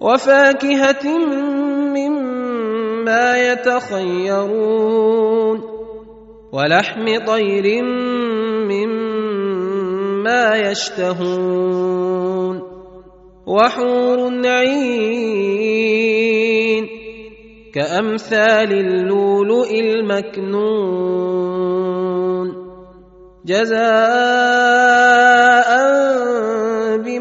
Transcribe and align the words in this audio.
وفاكهة 0.00 1.18
مما 1.96 3.52
يتخيرون 3.52 4.96
ولحم 6.52 7.18
طير 7.26 7.82
مما 8.70 10.56
يشتهون 10.56 12.56
وحور 13.46 14.46
عين 14.46 15.66
كأمثال 17.74 18.72
اللؤلؤ 18.72 19.70
المكنون 19.70 21.06
جزاء 23.46 25.55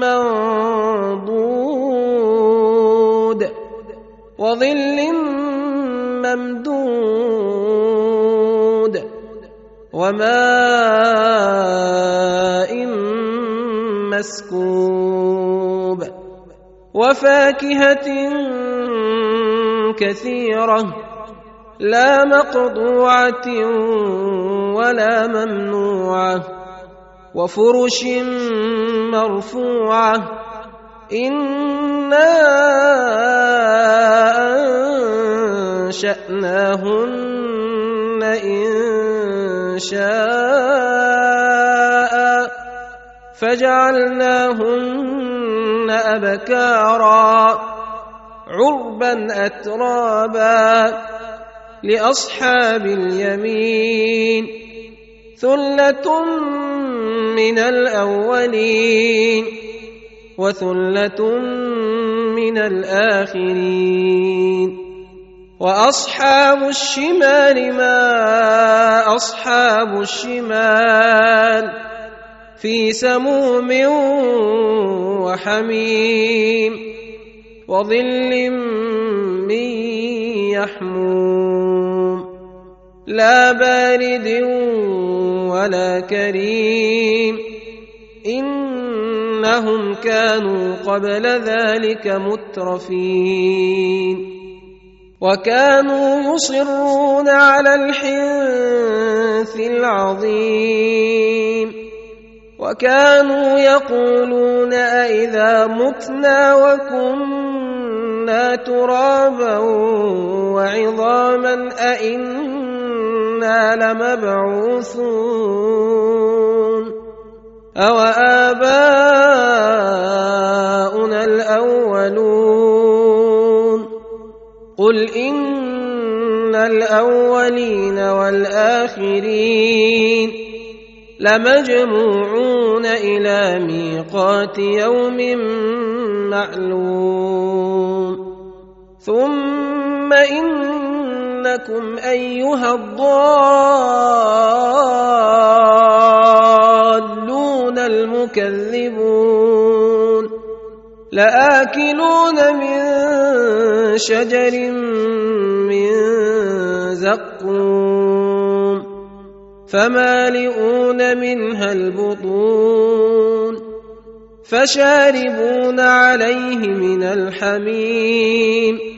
منضود 0.00 1.78
وظل 4.38 4.98
ممدود 6.24 7.68
وماء 9.92 11.18
مسكوب 14.12 16.00
وفاكهة 16.94 18.08
كثيرة 19.98 20.96
لا 21.80 22.24
مقطوعة 22.24 23.48
ولا 24.74 25.26
ممنوعة 25.26 26.57
وفرش 27.38 28.04
مرفوعة. 29.14 30.14
أنا 31.12 32.28
انشاناهن 35.88 38.22
ان 38.22 39.78
شاء 39.78 39.98
فجعلناهن 43.40 45.08
ابكارا 45.90 47.58
عربا 48.48 49.46
اترابا 49.46 50.98
لاصحاب 51.82 52.86
اليمين 52.86 54.46
ثله 55.38 56.06
من 57.38 57.58
الأولين 57.58 59.44
وثلة 60.38 61.20
من 62.34 62.58
الآخرين 62.58 64.08
وأصحاب 65.60 66.68
الشمال 66.68 67.74
ما 67.74 67.96
أصحاب 69.16 70.00
الشمال 70.00 71.64
في 72.58 72.92
سموم 72.92 73.70
وحميم 75.22 76.72
وظل 77.68 78.50
من 79.50 79.62
يحموم 80.54 81.47
لا 83.08 83.52
بارد 83.52 84.28
ولا 85.48 86.00
كريم. 86.00 87.38
إنهم 88.26 89.94
كانوا 89.94 90.74
قبل 90.86 91.26
ذلك 91.26 92.06
مترفين. 92.06 94.16
وكانوا 95.20 96.34
يصرون 96.34 97.28
على 97.28 97.74
الحنث 97.74 99.56
العظيم. 99.56 101.72
وكانوا 102.58 103.58
يقولون 103.58 104.72
أإذا 104.72 105.66
متنا 105.66 106.54
وكنا 106.54 108.56
ترابا 108.56 109.58
وعظاما 110.54 111.68
أإنا 113.42 113.92
لمبعوثون. 113.92 115.08
أو 117.76 117.98
آباؤنا 117.98 118.84
الأولون. 121.24 122.98
قل 124.78 125.10
إن 125.10 126.54
الأولين 126.54 127.98
والآخرين 127.98 129.28
لمجموعون 131.20 132.86
إلى 132.86 133.58
ميقات 133.66 134.58
يوم 134.58 135.18
معلوم. 136.30 138.18
ثم 138.98 140.12
انكم 141.48 141.98
أيها 141.98 142.74
الضالون 142.74 144.18
المكذبون 147.78 149.38
لآكلون 151.12 152.54
من 152.54 152.78
شجر 153.98 154.70
من 155.70 155.88
زقوم 156.94 158.78
فمالئون 159.68 161.18
منها 161.18 161.72
البطون 161.72 163.58
فشاربون 164.44 165.80
عليه 165.80 166.68
من 166.68 167.02
الحميم 167.02 168.97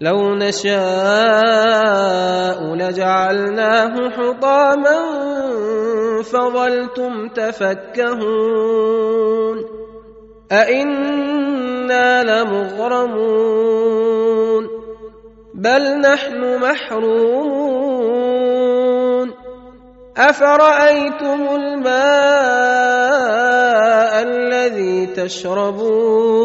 لو 0.00 0.34
نشاء 0.34 0.74
لجعلناه 2.74 4.10
حطاما 4.10 4.98
فظلتم 6.22 7.28
تفكهون 7.28 8.84
أئنا 10.52 12.22
لمغرمون 12.22 13.64
بل 15.54 16.00
نحن 16.00 16.58
محرومون 16.58 18.14
أفرأيتم 20.16 21.48
الماء 21.54 21.94
الذي 24.22 25.06
تشربون 25.06 26.44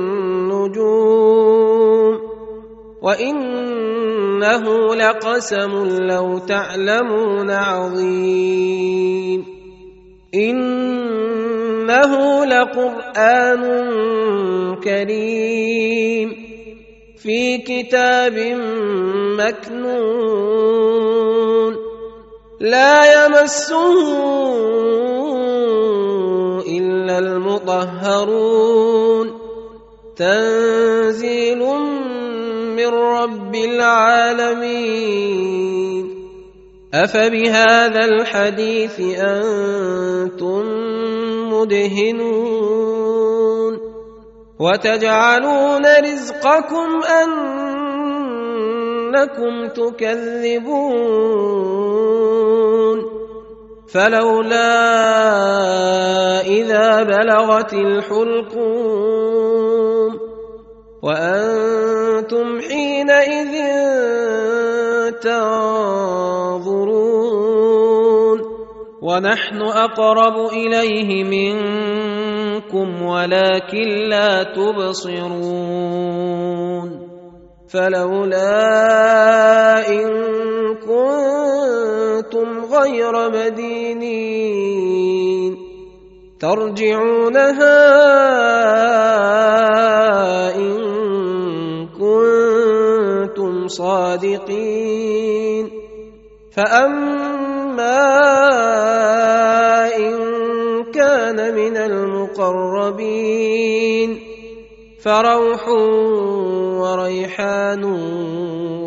النجوم 0.77 2.19
وإنه 3.01 4.95
لقسم 4.95 5.87
لو 6.07 6.37
تعلمون 6.37 7.51
عظيم 7.51 9.45
إنه 10.35 11.65
لقرآن 12.45 13.61
كريم 14.83 16.51
في 17.17 17.57
كتاب 17.57 18.37
مكنون 19.39 20.91
لا 22.59 23.25
يمسه 23.25 24.21
إلا 26.77 27.19
المطهرون 27.19 28.61
تنزيل 30.21 31.61
من 32.77 32.87
رب 32.87 33.55
العالمين. 33.55 35.01
أفبهذا 36.93 38.05
الحديث 38.05 38.99
أنتم 39.17 40.63
مدهنون. 41.53 42.93
وتجعلون 44.59 45.85
رزقكم 46.03 46.89
أنكم 49.17 49.53
تكذبون. 49.67 51.21
فلولا 53.93 54.71
إذا 56.41 57.03
بلغت 57.03 57.73
الحلقوم 57.73 59.10
وأنتم 61.03 62.61
حينئذ 62.61 63.53
تنظرون 65.21 66.91
ونحن 69.01 69.61
أقرب 69.61 70.53
إليه 70.53 71.23
منكم 71.23 73.01
ولكن 73.01 73.87
لا 74.09 74.43
تبصرون 74.43 75.71
فلولا 77.67 78.69
إن 79.89 80.07
كنتم 80.75 82.47
غير 82.65 83.29
مدينين 83.29 84.91
ترجعونها 86.41 87.77
إن 90.55 90.73
كنتم 91.87 93.67
صادقين. 93.67 95.65
فأما 96.51 98.01
إن 99.95 100.13
كان 100.91 101.55
من 101.55 101.77
المقربين 101.77 103.21
فروح 105.03 105.69
وريحان 106.81 107.83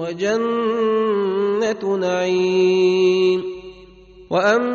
وجنة 0.03 1.83
نعيم. 1.97 3.41
وأما 4.31 4.75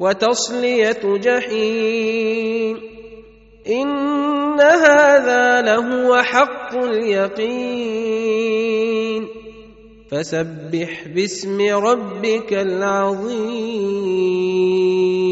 وتصلية 0.00 1.00
جحيم. 1.04 2.76
إن 3.68 4.60
هذا 4.60 5.62
لهو 5.62 6.22
حق 6.22 6.76
اليقين. 6.76 8.18
فسبح 10.10 11.08
باسم 11.08 11.60
ربك 11.60 12.52
العظيم. 12.52 15.27